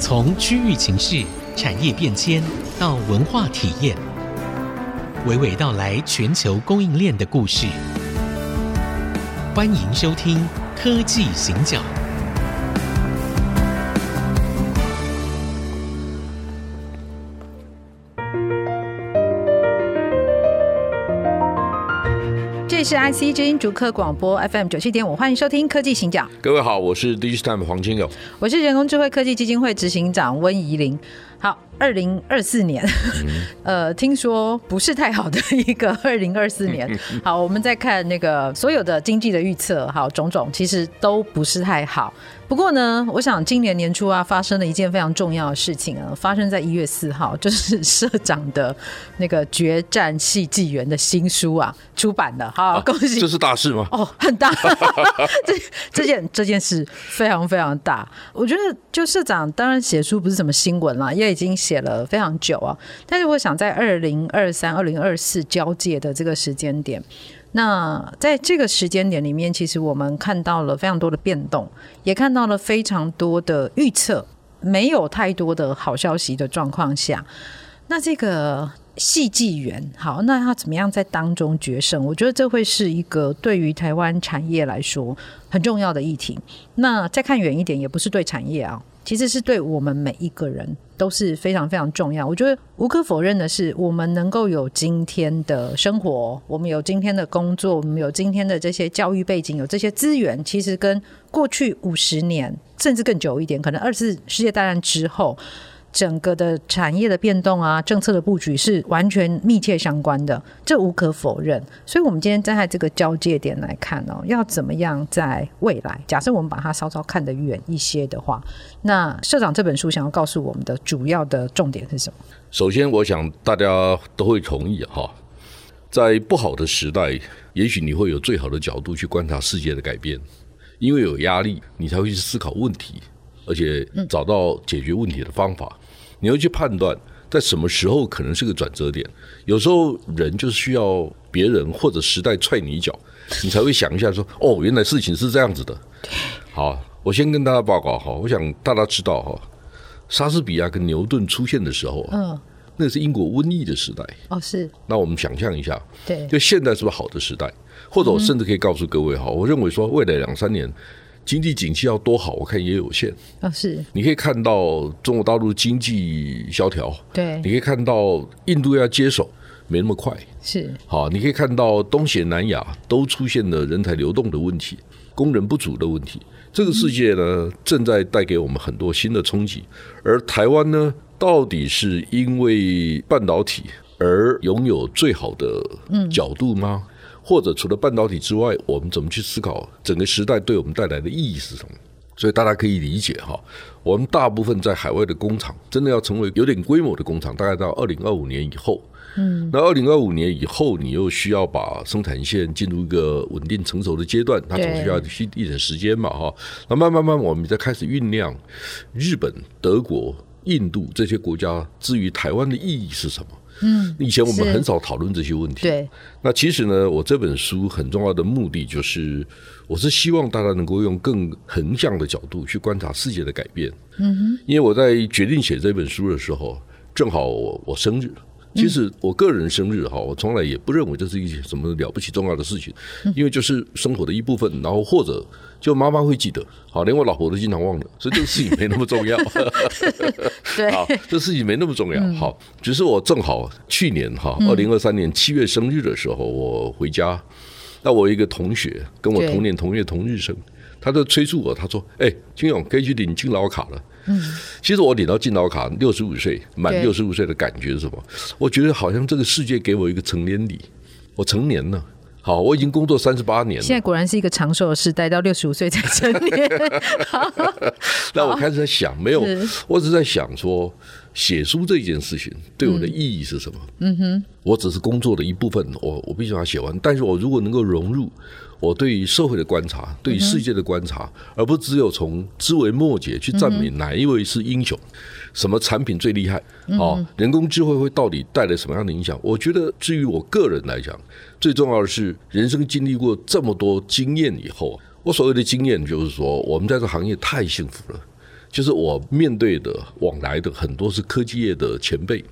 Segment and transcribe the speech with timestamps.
[0.00, 1.24] 从区域情势、
[1.56, 2.40] 产业变迁
[2.78, 3.96] 到文化体验，
[5.26, 7.66] 娓娓道来全球供应链的故事。
[9.56, 10.38] 欢迎收听
[10.76, 11.80] 《科技行脚》。
[22.78, 26.22] 这是 IC 之音逐客广播 FM 九七点五，欢迎收听《科技行脚》。
[26.40, 28.08] 各位好，我是 Digitime 黄金友，
[28.38, 30.96] 我是人工智慧科技基金会执行长温怡玲。
[31.38, 31.58] 好。
[31.80, 32.84] 二零二四年，
[33.62, 36.98] 呃，听说不是太好的一个 二零二四年。
[37.22, 42.12] 好，我们再看那个所有的经济的预测，好，种种其实都不是太好。
[42.48, 48.74] 不过呢，我想今年年初啊，发生了一件非常重要的事情啊，发生在一月四号，就是社长的
[49.18, 52.52] 那个《决战系纪元》的新书啊出版了。
[52.56, 53.20] 好，啊，恭喜！
[53.20, 53.86] 这是大事吗？
[53.92, 54.50] 哦，很大。
[55.46, 55.54] 这
[55.92, 58.10] 这件这件事非常非常大。
[58.32, 61.58] 我觉得，就社长当然写书不是什么新闻啦，也已经。
[61.58, 67.02] 写了非常久啊，但是我想在二零二三、二零二四交界的这个时间点，
[67.50, 71.68] 那在这个时间点里面，其实我们看到了非常多的变动，
[72.04, 74.24] 也看到了非常多的预测，
[74.60, 77.26] 没有太多的好消息的状况下，
[77.88, 82.04] 那这个戏剧元，好，那它怎么样在当中决胜？
[82.04, 85.16] 我觉得这会是一个对于台湾产业来说
[85.50, 86.38] 很重要的议题。
[86.76, 88.80] 那再看远一点，也不是对产业啊。
[89.08, 92.26] 其实是对我们每一个人都是非常非常重要。
[92.26, 101.00] 我觉得无可否认的是，我们能够有今天的生活，我们有今天的工作，我们有今天的这些教育背景，有这些资源，其实跟
[101.30, 105.34] 过去五十年甚至更久一点，可能二次世界大战之后。
[105.92, 111.62] 整个的产业的变动啊，政策的布局是完全密切相关的，这无可否认。
[111.86, 116.00] 所以，我们今天站在这个交界点来看哦，要怎么样在未来？
[116.06, 118.42] 假设我们把它稍稍看得远一些的话，
[118.82, 122.24] 那社长这本书想要告诉我们的主要的重点是什么？
[122.50, 125.10] 首先，我想大家都会同意哈，
[125.90, 127.18] 在不好的时代，
[127.54, 130.20] 也许你会有最好的角度去观察世界的改变，
[130.78, 133.02] 因为有压力，你才会去思考问题。
[133.48, 135.86] 而且找到解决问题的方法，嗯、
[136.20, 136.96] 你要去判断
[137.30, 139.04] 在什么时候可能是个转折点。
[139.46, 142.96] 有时候人就是需要别人或者时代踹你一脚，
[143.42, 145.76] 你才会想一下说：“哦，原来事情是这样子的。”
[146.52, 149.40] 好，我先跟大家报告哈，我想大家知道哈，
[150.08, 152.38] 莎士比亚跟牛顿出现的时候，嗯，
[152.76, 154.04] 那是英国瘟疫的时代。
[154.28, 154.70] 哦，是。
[154.86, 157.52] 那我们想象一下，对，就现在是不是好的时代？
[157.90, 160.70] 或者我甚至可以告诉各位哈，我认为说未来两三年。
[161.28, 163.50] 经济景气要多好，我看也有限啊。
[163.50, 169.30] 是，你可以看到中国大陆经济萧条，对，你可以看到印度要接手
[169.66, 170.72] 没那么快，是。
[170.86, 174.78] 好，你可以看到东协南亚都出现了人才流动的问题，
[175.14, 176.18] 工人不足的问题。
[176.50, 179.64] 这个世界呢，正在带给我们很多新的冲击。
[180.02, 183.64] 而台湾呢，到底是因为半导体
[183.98, 185.46] 而拥有最好的
[186.10, 186.86] 角度吗？
[186.88, 186.94] 嗯
[187.28, 191.74] 或者除了半导体之外，我们怎么去思考整个时代对我们带来的意义是什么？
[192.16, 193.38] 所以大家可以理解哈，
[193.82, 198.82] 我们大部分在海外的工厂，真的要成为有点规模的工厂，大概到二零二五年以后。
[199.18, 204.98] 嗯，那二零二五年以后，你又需要把生产线进入一个稳定成熟的阶段，它总需要
[205.34, 206.34] 一点时间嘛哈。
[206.68, 208.34] 那慢慢慢，我们再开始酝酿
[208.94, 209.30] 日本、
[209.60, 213.28] 德国、印度这些国家至于台湾的意义是什么？
[213.62, 215.62] 嗯，以前我们很少讨论这些问题。
[215.62, 215.88] 对，
[216.22, 219.26] 那其实呢，我这本书很重要的目的就是，
[219.66, 223.72] 我是希望大家能够用更横向的角度去观察世界的改变。
[223.98, 226.60] 嗯哼，因为我在决定写这本书的时候，
[226.94, 228.10] 正好我我生日。
[228.54, 232.72] 其实我个人生日哈，我从来也不认为这是一件什么了不起重要的事情，
[233.14, 234.50] 因为就是生活的一部分。
[234.62, 235.24] 然后或者
[235.60, 239.16] 就妈妈会记得，好，连我老婆都经常忘了，所以这个事情没那么重要。
[240.56, 242.12] 对，好，这事情没那么重要。
[242.14, 247.20] 好，只是我正好去年哈，二零二三年七月生日的时候，我回家，
[247.82, 250.34] 那我一个同学跟我同年同月同日生，
[250.80, 254.22] 他就催促我，他说：“哎，金勇可以去领敬老卡了。”嗯，
[254.62, 258.02] 其实我领到敬老卡六十五岁满六十五岁的感觉是什么？
[258.38, 260.58] 我觉得好像这个世界给我一个成年礼，
[261.14, 261.84] 我成年了。
[262.28, 263.62] 好，我已经工作三十八年了。
[263.62, 266.48] 现在果然是一个长寿的时代，到六十五岁才成年。
[268.12, 269.24] 那我开始在想，没有，
[269.66, 270.70] 我只是在想说，
[271.14, 273.58] 写书这件事情对我的意义是什么？
[273.78, 276.78] 嗯哼，我只是工作的一部分，我我必须把它写完。
[276.82, 278.10] 但是我如果能够融入。
[278.60, 284.76] 我对于社会的观察，对于世界的观察，而不只有从枝微末节去赞美哪一位是英雄，
[285.38, 286.42] 什么产品最厉害，
[286.80, 289.16] 哦，人工智慧会到底带来什么样的影响？
[289.22, 290.98] 我觉得，至于我个人来讲，
[291.40, 298.00] 最重要的是人生经历过这么多经验以后，我所谓的经验就是说，我们在这行业太幸福了。
[298.50, 302.24] 就是我面对的往来的很多是科技业的前辈，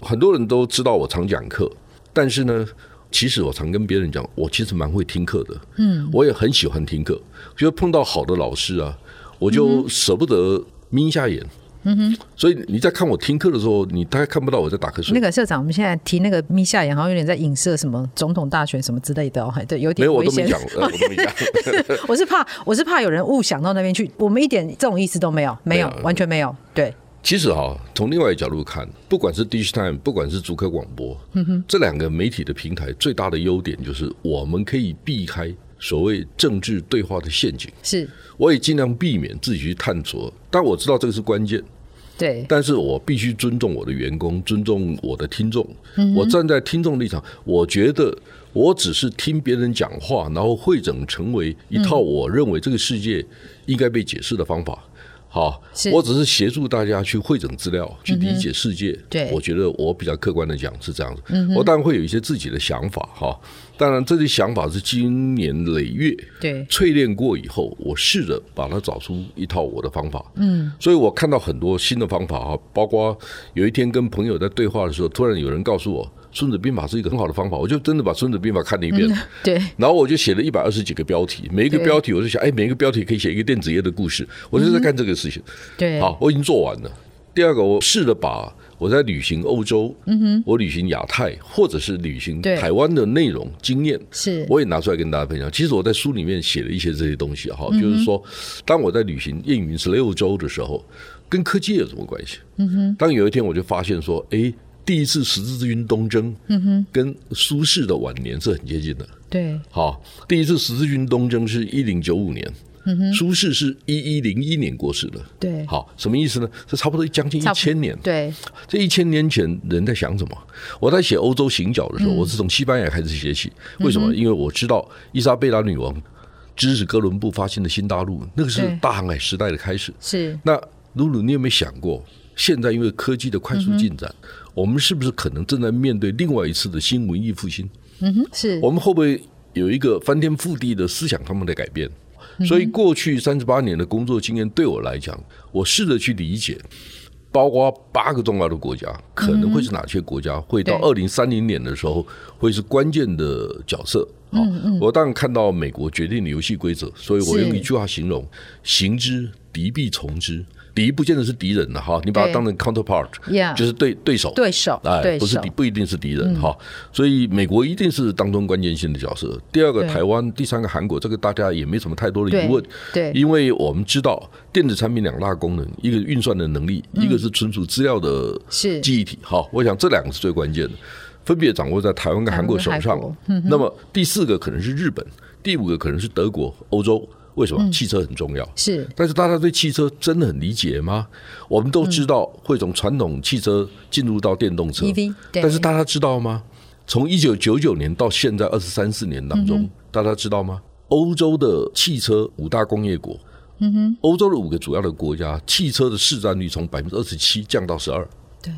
[0.00, 1.70] 很多人都知道我常讲课，
[2.14, 2.66] 但是呢，
[3.10, 7.20] 其实我常跟别人讲，我其实蛮会听课的，嗯，我也很喜欢听课，
[7.54, 8.96] 觉得碰到好的老师啊，
[9.38, 11.44] 我就舍不得眯一下眼。
[11.82, 15.14] 嗯哼，所以你在看我听课的时候，你大概看不到我在打瞌睡。
[15.14, 20.06] 那个社长，我们现在提那个眯下眼，好像有点在影射什么总统大选什么之类的哦，对，有点。
[20.06, 21.32] 没有，我都没讲，我都没讲。
[22.06, 26.54] 我是怕，我是怕有人误想到那边去，我们一点这种意思都没有，没有，完全没有。
[26.74, 35.50] 对，其实哈，从另外一个角度看，不管是 Digitime，不管是主科广播，嗯哼，这两个媒体的平台最大的优点就是我们可以避开
[35.80, 37.68] 所谓政治对话的陷阱。
[37.82, 41.60] 是，我也尽量避免自己去探索，但我知道这个是关键。
[42.16, 45.66] 对，但是我必须尊重我的员工，尊重我的听众。
[45.96, 48.14] 嗯、我站在听众立场，我觉得
[48.52, 53.24] 我只是听别人讲话，然后汇整成为一套我认为这个世界
[53.64, 54.84] 应该被解释的方法。
[55.32, 55.62] 好，
[55.92, 58.90] 我只是协助大家去汇整资料，去理解世界。
[58.90, 61.22] 嗯、对，我觉得我比较客观的讲是这样子。
[61.28, 63.40] 嗯、我当然会有一些自己的想法，哈。
[63.78, 70.22] 当然，这些想法是经年累月对淬炼过以后，我试着把它找出一套我的方法。
[70.34, 73.16] 嗯，所以我看到很多新的方法哈，包括
[73.54, 79.08] 有一天跟朋友在对话的时候，突然有人告诉我，《孙子兵法》是一个很好的方法，我就真的把《孙子兵法》看了一遍。
[79.42, 85.42] 对，然后我就写了一百二十几个标题，每一个标题我就想，哎，每一个标题可以写一个电子业的故事，我就在干这个事情。
[85.76, 86.90] 对，好，我已经做完了。
[87.34, 88.52] 第二个，我试着把。
[88.80, 95.52] 我在旅行欧洲，嗯哼，我旅行亚太，或者是旅行台湾的内容经验，是，我也拿出来跟大家分享。
[95.52, 98.24] 其实我在书里面写了一些这些东西哈，就是说，
[98.64, 100.82] 当我在旅行燕云十六州的时候，
[101.28, 102.38] 跟科技有什么关系？
[102.56, 104.50] 嗯哼，当有一天我就发现说，哎，
[104.90, 109.08] 第一次十字军东征，嗯哼，跟苏轼的晚年是很接近的。
[109.28, 112.52] 对，好，第一次十字军东征是一零九五年。
[113.16, 116.50] 苏轼是一一零一年过世的，对，好，什么意思呢？
[116.66, 118.34] 这差不多将近一千年，对，
[118.66, 120.36] 这一千年前人在想什么？
[120.80, 124.12] 我在写欧洲行脚的时候，我是从西班牙开始写起，为什么？
[124.12, 125.94] 因为我知道伊莎贝拉女王
[126.56, 129.94] 支持哥伦布发现的新大陆，那个是大航海时代的开始。
[130.00, 130.60] 是，那
[130.94, 132.04] 露露，你有没有想过，
[132.40, 134.10] 现在因为科技的快速进展，
[134.54, 137.68] 我们是不是可能正在面对另外一次的新文艺复兴？
[137.98, 139.22] 嗯哼，是我们会不会
[139.52, 141.90] 有一个翻天覆地的思想上面的改变？
[142.48, 145.22] 所以过去三十八年的工作经验对我来讲，
[145.52, 146.58] 我试着去理解，
[147.30, 152.06] 包括八个重要的国家可能会是哪些国家，会到二零三零年的时候
[152.38, 154.08] 会是关键的角色。
[154.30, 154.40] 好，
[154.80, 158.26] 我当然看到美国决定的游戏规则，所以我用一句话形容：
[158.62, 160.42] 行之，敌必从之。
[160.74, 163.08] 敌不见得是敌人了哈，你把它当成 counterpart，
[163.56, 166.56] 就是对对手，对手，哎，不是敌，不一定是敌人哈。
[166.92, 169.38] 所以美国一定是当中关键性的角色。
[169.52, 172.62] 第二个台湾，第三个韩国，这个大家也没什么太多的疑问，
[172.92, 178.40] 对，因为我们知道电子产品两大功能，一个运算的能力，一个是存储资料的
[178.80, 179.18] 记忆体。
[179.22, 180.72] 哈，我想这两个是最关键的，
[181.24, 182.98] 分别掌握在台湾跟韩国手上。
[183.46, 185.04] 那么第四个可能是日本，
[185.42, 187.08] 第五个可能是德国、欧洲。
[187.34, 188.44] 为什么汽车很重要？
[188.44, 191.06] 嗯、是，但是大家对汽车真的很理解吗？
[191.48, 196.42] 我们都知道会从传统汽车进入到电动车，嗯、但是大家知道吗？
[196.86, 200.60] 从一九九九年到现在二十三四年当中，嗯、大家知道吗？
[200.88, 203.16] 欧洲的汽车五大工业国，
[203.58, 208.04] 嗯哼，欧洲的五个主要的国家，汽车的市占率从百分之二十七降到十二。
[208.42, 208.52] 对，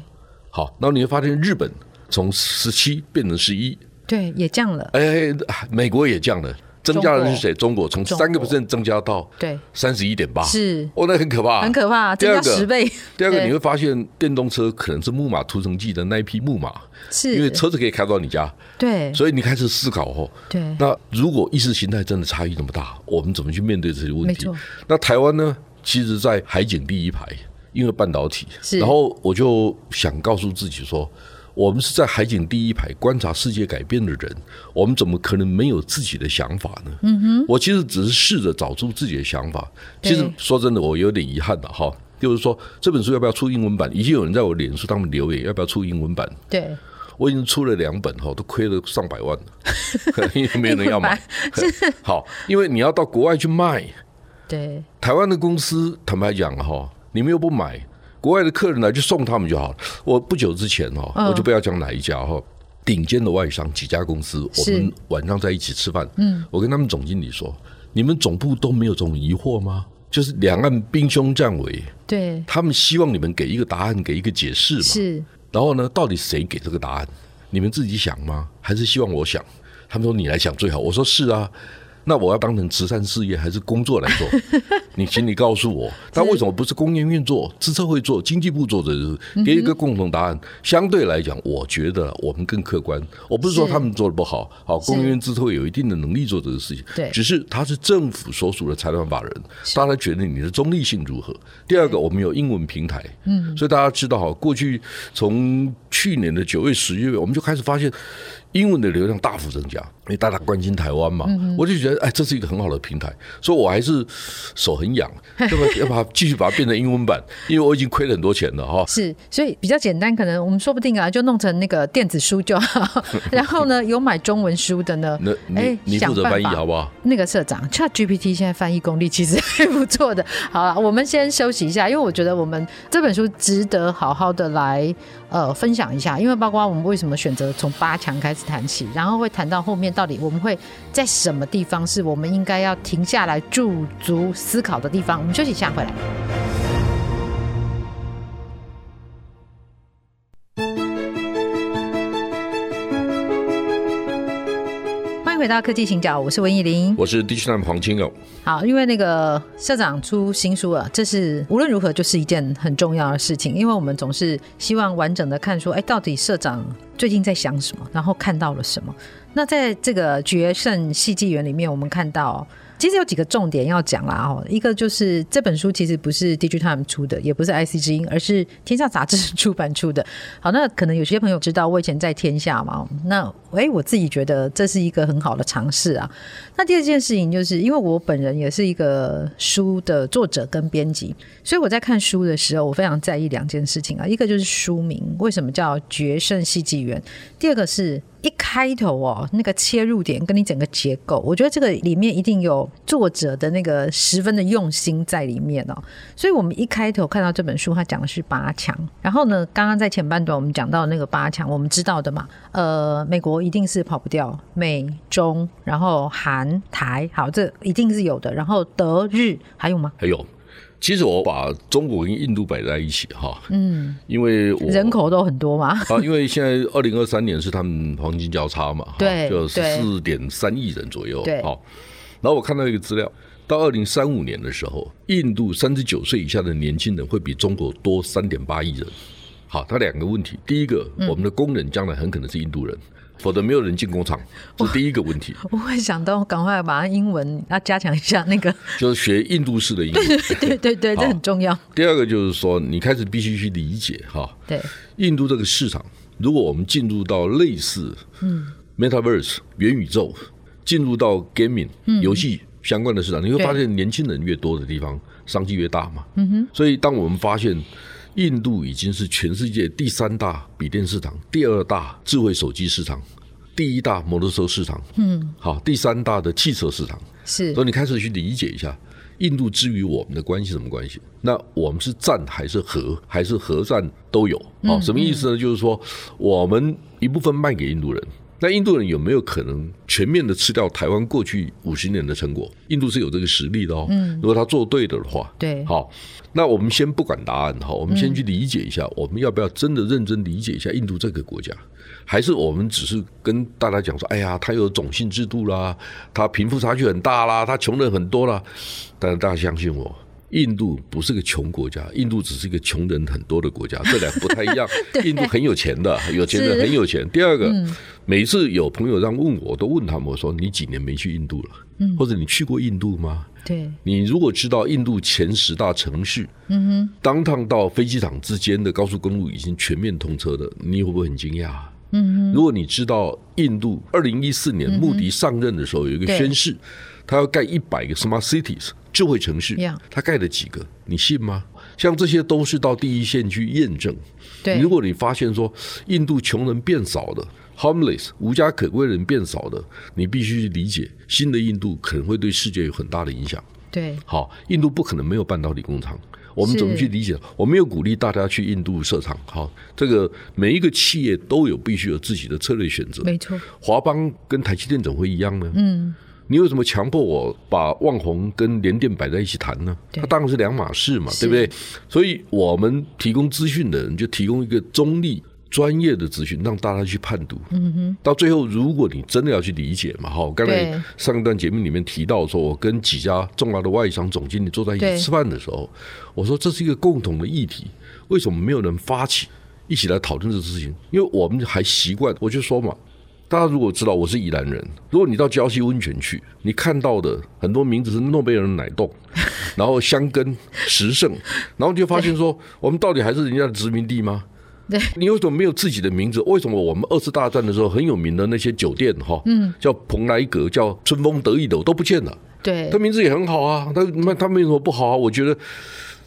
[0.49, 1.71] 好，然后你会发现日本
[2.09, 3.77] 从十七变成十一，
[4.07, 4.89] 对，也降了。
[4.95, 5.31] 哎，
[5.71, 6.57] 美国也降了。
[6.83, 7.55] 增加的是谁？
[7.55, 9.59] 中国从三个 percent 增加到对。
[9.73, 10.89] 三十一点八，是。
[10.95, 12.91] 哦，那很可怕，很可怕，增加十倍。
[13.17, 16.73] 第二个你会发现，电动车可能是木马屠城记的那一匹木马，
[17.11, 17.35] 是。
[17.35, 24.49] 因为车子可以开到你家，对，所以你开始思考哦，对，那如果意识形态真的差异那么大，我们怎么去面对这些问题？
[24.87, 25.57] 那台湾呢？
[25.85, 27.27] 其实，在海景第一排，
[27.73, 28.47] 因为半导体，
[28.79, 31.11] 然后我就想告诉自己说。
[31.55, 34.37] 我们是在海景第一排观察世界改变的人，
[34.73, 36.91] 我们怎么可能没有自己的想法呢？
[37.03, 39.71] 嗯哼，我其实只是试着找出自己的想法。
[40.03, 43.91] 其实说真的，我有点遗憾的哈，就是说这本书要不要出英文版？
[43.95, 46.27] 已经有人在我脸书上面留言，要不要出英文版？
[46.49, 46.75] 对，
[47.19, 49.45] 我已经出了两本哈，都亏了上百万了，
[50.35, 51.21] 因为没有人要买。
[52.03, 53.85] 好，因为你要到国外去卖，
[54.49, 57.87] 对，台湾的公司坦白讲哈，你们又不买。
[58.23, 59.77] 国外的客人来就送他们就好了。
[60.05, 62.41] 我不久之前哈，我就不要讲哪一家哈，
[62.85, 66.09] 顶尖的外商几家公司，我们晚上在一起吃饭。
[66.17, 67.55] 嗯，我跟他们总经理说
[67.93, 69.85] ：“你们总部都没有这种疑惑吗？
[70.11, 74.83] 就是两岸兵凶战危，对，他们希望你们给一个答案，给一个解释嘛。
[74.83, 77.09] 是，然后呢，到底谁给这个答案？
[77.51, 78.49] 你们自己想吗？
[78.61, 79.45] 还是希望我想？
[79.89, 80.79] 他们说你来想最好。
[80.79, 81.51] 我说是啊，
[82.05, 84.29] 那我要当成慈善事业还是工作来做？
[84.97, 88.93] 你请你告诉我，但为什么不是工研院做、资策会做、经济部做的？
[89.45, 90.39] 给一个共同答案。
[90.63, 93.01] 相对来讲，我觉得我们更客观。
[93.29, 96.85] 我不是说他们做的不好，好，工研院、资策会有一定的能力做这个事情。
[96.95, 99.33] 对，只是他是政府所属的财团法人，
[99.75, 101.35] 大家觉得你的中立性如何？
[101.67, 104.81] 第二个，我们有英文平台，嗯，所以大家知道哈，过去
[105.15, 107.91] 从去年的九月、十月，我们就开始发现。
[108.53, 111.27] 英文的流量大幅增加，因为大家关心台湾嘛，
[111.59, 114.05] 我就觉得哎，这是一个很好的平台，所以我还是
[114.55, 117.23] 手很痒， 要不要把它继续把它变成英文版？
[117.49, 118.85] 因为我已经亏了很多钱了哈。
[118.87, 123.03] 是，所以比较简单，可能我们说不定啊，就弄成那个电子书就好。
[123.31, 125.19] 然后呢，有买中文书的呢，
[125.55, 126.91] 哎，你负责翻译好不好？
[127.05, 130.25] 那个社长，ChatGPT 现在翻译功力其实还不错的。
[130.51, 134.95] 好了，我们先休息一下，因为我觉得我们这本书值得好好的来
[135.33, 138.43] 呃分享一下，因为包括我们为什么选择从八强开始。
[138.45, 140.59] 谈起，然后会谈到后面到底我们会
[140.93, 145.19] 在什么地方是我们应该要停下来驻足思考的地方。
[145.19, 146.42] 我们休息一下，回来。
[155.43, 158.09] 回到科技行脚，我是文艺玲，我是 Digital 黄清勇。
[158.45, 166.65] 好，因为那个社长出新书了，这是无论如何就是一件很重要的事情，因为我们总是希望完整的看说，哎，到底社长
[166.97, 168.95] 最近在想什么，然后看到了什么。
[169.33, 172.47] 那在这个《决胜戏剧园》里面，我们看到。
[172.83, 180.05] 其实有几个重点要讲啦，哦，一个就是这本书其实不是 DG Time 出的，也不是 IC 之音，而是天下杂志出版出的。
[180.41, 186.11] 好，那可能有些朋友知道我以前在天下嘛，那诶，我自己觉得这是一个很好的尝试啊。
[186.57, 197.01] 那第二件事情就是，因为我本人也是一个书的作者跟编辑，所以我在看书的时候，我非常在意两件事情啊，一个就是书名为什么叫《决胜系纪元》，
[197.39, 198.03] 第二个是。
[198.23, 205.75] 一开头哦，那个切入点跟你整个结构，我觉得这个里面一定有作者的那个十分的用心在里面哦。
[206.17, 208.77] 所以，我们一开头看到这本书，它讲的是八强。
[209.01, 218.33] 然后呢，刚刚在前半段我们讲到那个八强，我们知道的嘛，呃，美国一定是跑不掉，美中，然后韩台，好，这一定是有的。
[218.33, 219.93] 然后德日还有吗？
[219.97, 220.25] 还有。
[220.83, 231.63] 其实我把中国跟印度摆在一起哈，嗯，因为我人口都很多嘛， 啊，因为现在二零二三年是他们黄金交叉嘛，对，就十四点三亿人左右，对，好，
[232.21, 233.11] 然后我看到一个资料，
[233.47, 238.85] 到二零三五年的时候，印度三十九岁以下的年轻人会比中国多三点八亿人，
[239.47, 242.77] 好，它两个问题，第一个，我们的工人将来很可能是印度人。
[243.23, 244.21] 否则没有人进工厂，
[244.57, 245.33] 这是第一个问题。
[245.53, 250.07] 我会想到赶快把英文要加强一下，那个 就是学印度式的英文。
[250.07, 251.57] 对对对对对， 这很重要。
[251.75, 254.61] 第二个就是说，你开始必须去理解哈，对
[254.97, 255.85] 印度这个市场，
[256.19, 260.13] 如果我们进入到类似嗯 Metaverse 元宇宙，
[260.65, 261.69] 进入到 Gaming
[262.03, 266.05] 游戏相关的市场，你会发现年轻人越多的地方，商机越大嘛。
[266.17, 266.49] 嗯哼。
[266.53, 267.57] 所以当我们发现。
[268.17, 273.01] 印度已经是全世界第三大笔电市场，第二大智慧手机市场，
[273.57, 277.55] 第一大摩托车市场，嗯，好，第三大的汽车市场是。
[277.55, 278.79] 所以你开始去理解一下，
[279.19, 281.01] 印度之于我们的关系什么关系？
[281.23, 284.41] 那我们是战还是和，还是和战都有？
[284.65, 285.39] 好，什么意思呢？
[285.39, 285.81] 就是说，
[286.19, 288.03] 我们一部分卖给印度人。
[288.43, 292.51] 那印度人有没有可能全面的吃掉台湾过去五十年的成果？
[292.67, 293.87] 印度是有这个实力的哦。
[293.89, 295.89] 嗯，如果他做对的的话，对，好，
[296.33, 301.55] 那我们先不管答案哈，我们先去理解一下，我们要不要真的认真理解一下印度这个国家？
[302.05, 305.77] 还是我们只是跟大家讲说，哎呀，他有种姓制度啦，
[306.13, 308.43] 他贫富差距很大啦，他穷人很多啦。
[308.99, 309.97] 但是大家相信我。
[310.33, 314.67] 印度不是个穷国家，印度只是一个穷人很多的国家， 这两个不太一样。
[315.05, 317.09] 印度很有钱的，有钱人很有钱。
[317.11, 317.75] 第二个，嗯、
[318.05, 321.51] 每次有朋友让问我，都问他们我说：“你几年没去印度了？
[321.79, 331.51] 嗯、或者你去过印度吗？”对，你如果知道印度前十大城市，嗯哼，当趟到飞机场之间的高速公路已经全面通车的，你会不会很惊讶？
[331.91, 336.57] 嗯哼，如果你知道印度二零一四年穆迪上任的时候有一个宣誓，
[337.13, 338.71] 他要盖一百个 smart cities。
[338.91, 339.55] 智慧城市，
[339.91, 340.67] 他盖了几个？
[340.87, 341.45] 你信吗？
[341.77, 343.95] 像这些都是到第一线去验证。
[344.43, 345.53] 对，如果你发现说
[345.87, 349.63] 印度穷人变少了，homeless 无家可归人变少了，
[349.95, 353.43] 你必须去理解新的印度可能会对世界有很大的影响。
[353.71, 355.99] 对，好，印度不可能没有半导体工厂。
[356.35, 357.15] 我们怎么去理解？
[357.37, 359.19] 我没有鼓励大家去印度设厂。
[359.27, 363.03] 好，这个每一个企业都有必须有自己的策略选择。
[363.05, 365.51] 没错，华邦跟台积电怎么会一样呢？
[365.55, 365.95] 嗯。
[366.29, 369.77] 你为什么强迫我把旺宏跟联电摆在一起谈呢？
[369.93, 371.49] 它当然是两码事嘛，对不对？
[371.89, 377.39] 所以我们提供资讯的人就提供一个中立、专业的资讯，让大家去判读。
[377.51, 385.69] 嗯哼，到最后，如果你真的要去理解嘛，哈，刚才上一段节目里面提到说，我跟几家重要的外商总经理坐在一起吃饭的时候，
[386.15, 387.67] 我说这是一个共同的议题，
[388.09, 389.29] 为什么没有人发起
[389.67, 390.75] 一起来讨论这个事情？
[390.91, 392.75] 因为我们还习惯，我就说嘛。
[393.33, 398.93] 大家如果知道我是宜兰人，如果你到礁溪温泉去，你看到的很多名字是诺贝尔奶冻，
[399.57, 401.11] 然后香根、石胜，
[401.57, 404.25] 然后你就发现说，我们到底还是人家的殖民地吗？
[404.69, 406.21] 对，你为什么没有自己的名字？
[406.27, 412.15] 为什么我们二次大战的时候很有名的那些酒店哈，嗯，叫蓬莱阁、叫春风得意的都不见了？
[412.43, 414.95] 对，他名字也很好啊，他那他没有什么不好啊？
[414.97, 415.35] 我觉得。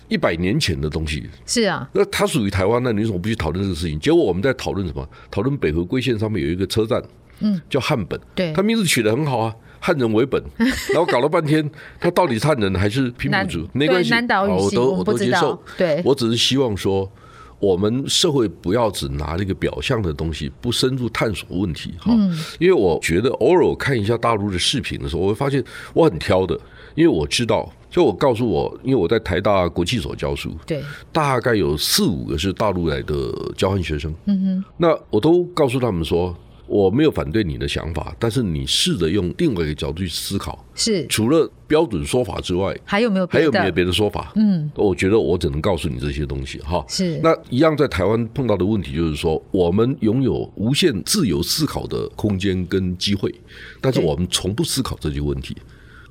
[0.07, 3.99] 一百年前的东西是啊，那它属于台湾，那你为什么不去讨论这个事情？
[3.99, 5.07] 结果我们在讨论什么？
[5.31, 7.01] 讨论北回归线上面有一个车站，
[7.39, 10.41] 嗯，叫汉本，对，它名字取得很好啊，汉人为本，
[10.93, 11.67] 然后搞了半天，
[11.99, 13.67] 他到底是汉人还是平埔族？
[13.73, 15.59] 没关系，南岛语我都我都接受。
[15.77, 17.11] 对，我只是希望说，
[17.59, 22.13] 我们社会不要只拿这个表象的东西，不深入探索问题哈。
[22.59, 26.55] 因为我觉得偶尔看一下大陆的视频的时候，我会发现我很挑的，
[26.93, 27.71] 因为我知道。
[27.95, 30.83] 就我告诉我，因为我在台大国际所教书，对，
[31.13, 33.15] 大概有四五个是大陆来的
[33.55, 36.35] 交换学生，嗯哼，那我都告诉他们说，
[36.67, 41.07] 我没有反对你的想法，但是你试着用另外一个角度去思考，是。
[41.07, 44.33] 除了标准说法之外，还有没有还有没有别的说法？
[44.35, 46.83] 嗯，我觉得我只能告诉你这些东西哈。
[46.89, 47.17] 是。
[47.23, 53.33] 那一样，在台湾碰到的问题就是说，我们拥有无限自由思考的空间跟机会，
[53.79, 55.55] 但是我们从不思考这些问题。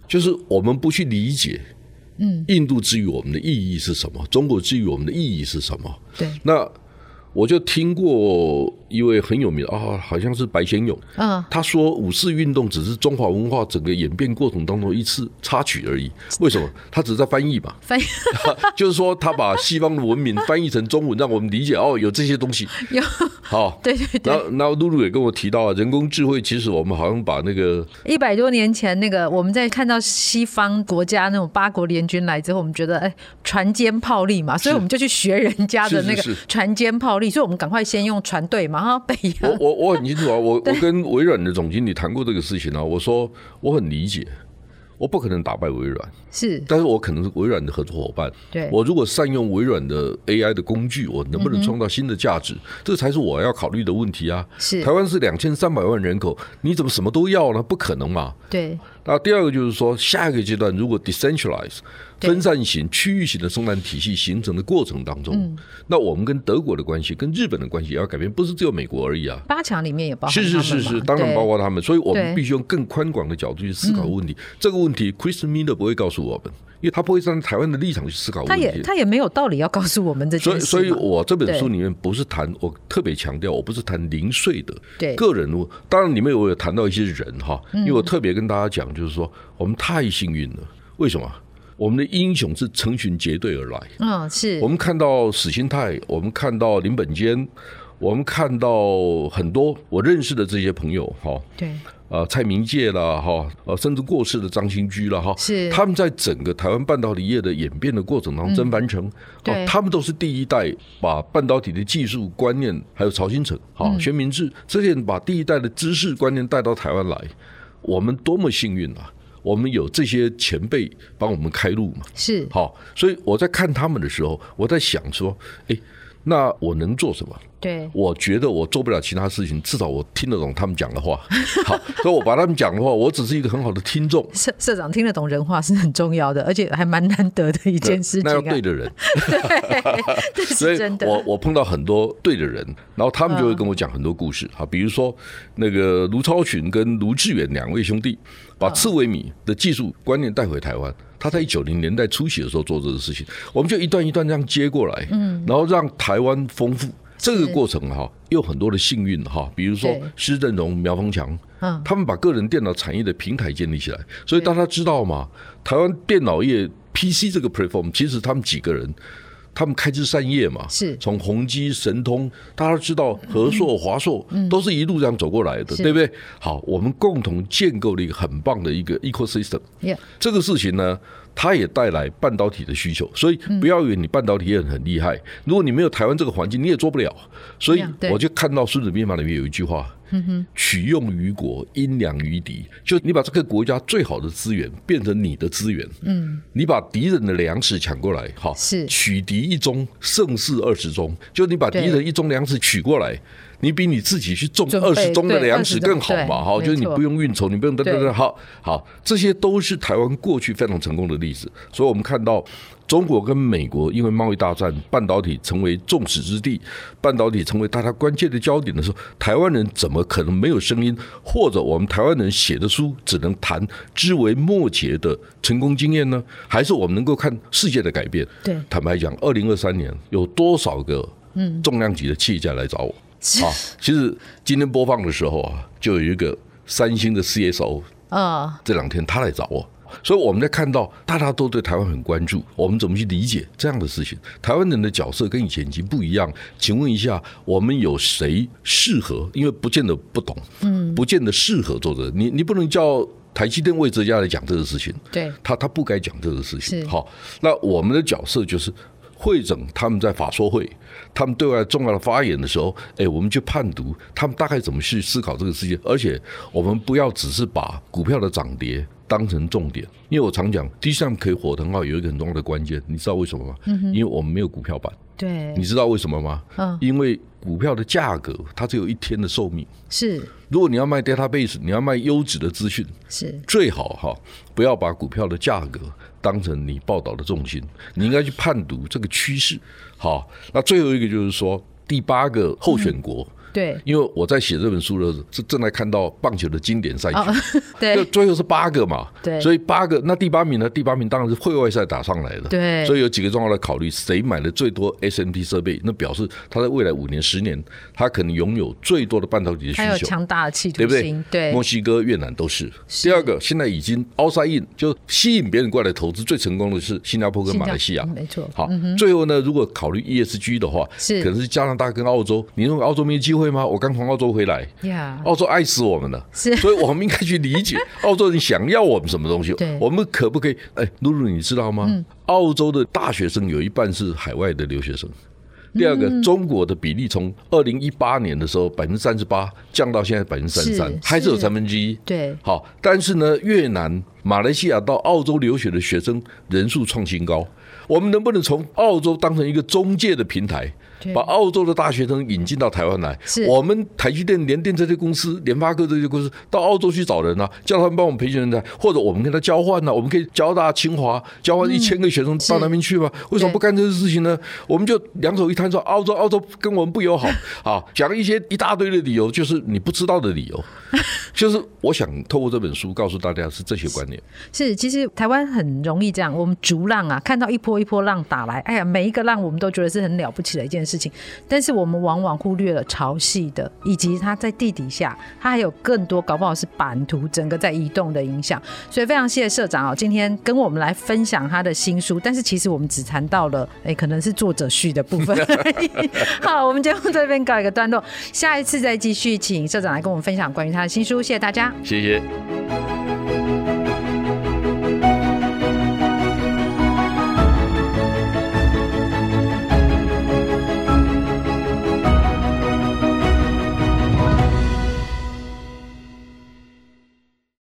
[0.07, 1.59] 就是我们不去理解，
[2.18, 4.26] 嗯，印度之于我们的意义是什么？
[4.30, 5.99] 中国之于我们的意义是什么？
[6.16, 6.71] 对，那。
[7.35, 16.09] 我就听过一位很有名的啊，好像是白先勇，嗯，他说五四运动只是中华文化整个演变过程当中一次插曲而已。
[16.38, 16.71] 为什么？
[16.93, 18.05] 他只是在翻译嘛，翻译，
[18.76, 22.69] 就是说他把西方的文明翻译成中文，让我们理解哦，有这些东西。
[22.91, 23.03] 有
[23.43, 24.33] 好，对 对对。
[24.33, 33.12] 然后，然后露露也跟我提到啊，人工智慧其实我们好像把那个一百多年前那个我们在看到西方国家那种八国联军来之后，我们觉得哎，
[33.43, 37.24] 船坚炮利嘛，所以我们就去学人家的那个船坚炮利。
[37.31, 39.53] 所以，我们赶快先用船队嘛，哈， 北洋。
[39.59, 44.27] 我我我很清楚啊，我我跟微软的总经理谈过这个事情啊，我说我很理解，
[44.98, 48.31] 我不可能打败微软，是，但是我可能是微软的合作伙伴。
[48.51, 52.57] 对，我如果善用微软的 AI 的工具，我能不能创造新的价值？
[52.85, 54.46] 这才是我要考虑的问题啊。
[54.59, 57.62] 是，台湾是两千三百万人口，你怎么什么都要呢？
[57.62, 58.35] 不可能嘛。
[58.48, 58.79] 对。
[59.07, 61.79] 那第二个就是说，下一个阶段如果 decentralize
[62.21, 69.38] 分散型、区域型的生产体系形成的过程当中，嗯、那我们跟德国的关系、跟日本的关系也要改变，不是只有美国而已啊。
[69.47, 70.33] 八强里面也包括。
[70.33, 74.33] 是是是是，当然包括他们，所以我们必须用更宽广的角度去思考问题。
[74.33, 76.53] 嗯、这个问题，Chris Miller 不会告诉我们，
[76.85, 78.51] 因为他不会站在台湾的立场去思考问题。
[78.51, 80.66] 他也他也没有道理要告诉我们这件事。
[80.66, 84.75] 所以，所以我这本书里面不是谈，我特别强调，我不是谈零碎的
[85.16, 85.51] 个人。
[85.88, 90.59] 当然里面我有谈到一些人哈，因为我特别跟大家讲，就是说我们太幸运了。
[90.99, 91.33] 为什么？
[91.79, 93.81] 我们的英雄是成群结队而来。
[94.01, 97.49] 嗯，是我们看到史新泰，我们看到林本坚，
[97.99, 101.73] 我们看到很多我认识的这些朋友，哈，对，
[102.09, 109.05] 啊，蔡明介啦，哈，呃，甚至过世的张新居了，哈，是他们在整个台湾半导体业的演变的过程当中，曾凡成，
[109.47, 117.19] 哦，他们都是第一代把半导体的技术观念，还有曹新成，哈，薛明志这些人把第一代的知识观念带到台湾来，
[117.83, 119.11] 我们多么幸运啊！
[119.43, 122.01] 我们有这些前辈帮我们开路嘛？
[122.14, 125.37] 是好，所以我在看他们的时候，我在想说，
[125.69, 125.77] 哎，
[126.24, 127.37] 那我能做什么？
[127.60, 131.18] 对，我觉得我做不了其他事情，至少我听得懂他们讲的话。
[131.64, 134.26] 好，所以我把他们讲的话，我只是一个很好的听众。
[134.34, 138.34] 社社长听得懂人话是很重要的，而且还蛮难得的一件事情，啊。
[138.34, 138.92] 那要对的人。
[140.34, 142.62] 对，所以我我碰到很多对的人，
[142.94, 144.46] 然后他们就会跟我讲很多故事。
[144.52, 145.14] 好，比如说
[145.54, 148.18] 那个卢超群跟卢志远两位兄弟，
[148.58, 150.94] 把刺猬米的技术观念带回台湾。
[151.24, 156.87] 他在一九零年代初期的时候做这个事情，我们就一段一段这样接过来，嗯，然后让台湾丰富。
[157.16, 161.38] 这个过程哈，有很多的幸运哈，比如说施振荣、苗峰强，
[161.82, 165.26] 他们把个人电脑产业的平台建立起来，所以大家知道嘛？
[165.64, 168.94] 台湾电脑业 PC 这个 platform，其实他们几个人，
[169.55, 176.11] 他们开枝散叶嘛，是从宏基、神通，大家知道和硕、华硕，都是一路这样走过来的，对不对？
[176.40, 179.61] 好，我们共同建构了一个很棒的一个 ecosystem。
[180.19, 180.99] 这个事情呢。
[181.37, 185.21] 它也带来半导体的需求，所以不要以为你半导体也很厉害。
[185.45, 187.12] 如果你没有台湾这个环境，你也做不了。
[187.59, 189.93] 所以我就看到《孙子兵法》里面有一句话
[190.55, 192.64] ：“取用于国，因粮于敌。
[192.85, 201.17] 就你把这个国家最好的资源变成你的资源，嗯，你把敌人的粮食抢过来，哈，是取敌一中，胜事二十中。
[201.33, 203.19] 就你把敌人一中粮食取过来，
[203.61, 206.43] 你比你自己去种二十中的粮食更好嘛？
[206.43, 211.51] 哈，就是你不用运筹，你不用等等等，好好，这些都是台湾过去非常成功的例子。
[211.73, 212.45] 所以我们看到。
[212.87, 216.61] 中国跟美国因为贸易大战，半导体成为众矢之的，
[217.01, 220.97] 半导体成为大家关切的焦点的时候，台湾人怎么可能没有声音？
[221.25, 226.23] 或者我们台湾人写的书只能谈枝微末节的成功经验呢？
[226.47, 228.27] 还是我们能够看世界的改变？
[228.42, 232.94] 对，坦白讲，二零二三年有多少个嗯重量级的企业家来找我？
[233.42, 233.49] 啊，
[233.81, 239.66] 其实今天播放的时候啊，就有一个三星的 CSO 啊，这两天他来找我。
[240.02, 244.18] 所以我们在看到大家都对台湾很关注，我们怎么去理解这样的事情？
[244.42, 246.33] 台湾人的角色跟以前已经不一样。
[246.59, 249.28] 请问一下，我们有谁适合？
[249.33, 252.11] 因为不见得不懂，嗯，不见得适合做这个。
[252.14, 256.88] 你你不能叫台积电魏哲家来讲这个事情，对，他他不该讲这个事情。
[256.88, 257.09] 好，
[257.40, 258.72] 那我们的角色就是。
[259.16, 260.68] 会诊他们在法说会，
[261.14, 266.20] 他们对外重要的发言的时候，哎，我们去判读他们大概怎么去思考这个世界，而且
[266.52, 273.55] 我们不要只是把股票的涨跌当成重点，因为我常讲，第一项可以火很好有一个很重要的关键，你知道为什么吗？
[273.93, 274.93] 因为我们没有股票版。
[275.17, 276.43] 对，你知道为什么吗？
[276.57, 279.64] 嗯，因为股票的价格它只有一天的寿命。
[279.88, 284.12] 是，如果你要卖 database，你要卖优质的资讯，是最好哈，
[284.55, 285.81] 不要把股票的价格。
[286.21, 287.62] 当成你报道的重心，
[287.95, 289.61] 你应该去判读这个趋势。
[289.97, 293.23] 好，那最后一个就是说，第八个候选国。
[293.23, 297.17] 嗯对，因为我在写这本书的时候，是正在看到棒球的经典赛局。
[297.17, 297.35] 哦，
[297.79, 300.69] 对，最后是八个嘛，对，所以八个，那第八名呢？
[300.69, 307.62] 第八名当然是会外赛打上来的，对，所以有几个重要的考虑：谁买的最多 SMT 设备，那表示他在未来五年、十年，
[307.95, 311.25] 他可能拥有最多的半导体的需求，还有强大的企图心，对不对？
[311.31, 312.69] 对，墨西哥、越南都是。
[312.88, 318.51] 第二个，现在已经 outside in 就吸引别人过来投资最成功的是新加坡跟马来西亚，没错。
[318.53, 321.23] 好，最后呢，如果考虑 ESG 的话，是。
[321.23, 322.45] 可能是加拿大跟澳洲。
[322.55, 323.64] 你认为澳洲没有机会吗？
[323.64, 324.35] 我刚从澳洲。
[324.35, 324.66] 回来，
[325.24, 329.54] 澳洲爱死我们了，是，所以我们应该去理解 澳洲人想要我们什么东西。
[329.78, 330.57] 我们可不可以？
[330.74, 332.04] 哎，露露，你知道吗？
[332.26, 335.09] 澳洲的大学生有一半是海外的留学生。
[335.74, 341.96] 第二个，中国的比例从二零一八年的时候百分之三十八降到现在百分之三十三，还是有三分之一。
[342.04, 347.46] 对，好，但是呢，越南、马来西亚到澳洲留学的学生人数创新高。
[347.87, 350.72] 我们能不能从澳洲当成一个中介的平台？
[351.12, 359.95] 把澳洲的大学生引进到台湾来，是我们台积电、联电这些公司、联发科这些公司到澳洲去找人啊，叫他们帮我们培训人才，或者我们跟他交换呢、啊？
[359.95, 363.11] 我们可以交大、清华交换一千个学生到那边去吗？
[363.31, 364.38] 为什么不干这个事情呢？
[364.67, 367.29] 我们就两手一摊说澳洲，澳洲跟我们不友好
[367.64, 370.64] 啊，讲一些一大堆的理由，就是你不知道的理由。
[371.35, 374.21] 就是我想透过这本书告诉大家是这些观念。
[374.53, 380.93] 是，其实台湾很容易这样，我们逐浪啊，看到一波一波浪打来，哎呀，每一个浪我们都觉得是很了不起的一件事。
[380.94, 381.11] 事情，
[381.48, 388.61] 但是我们往往忽略了潮汐的，以及它在地底下，它还有更多，搞不好是版图整个在移动的影响。
[388.90, 392.20] 所以非常谢谢社长哦，今天跟我们来分享他的新书。
[392.22, 395.37] 但是其实我们只谈到了，哎、欸，可能是作者序的部分。
[396.40, 398.02] 好，我们节目这边告一个段落，
[398.33, 401.20] 下一次再继续，请社长来跟我们分享关于他的新书。
[401.20, 402.93] 谢谢大家，谢谢。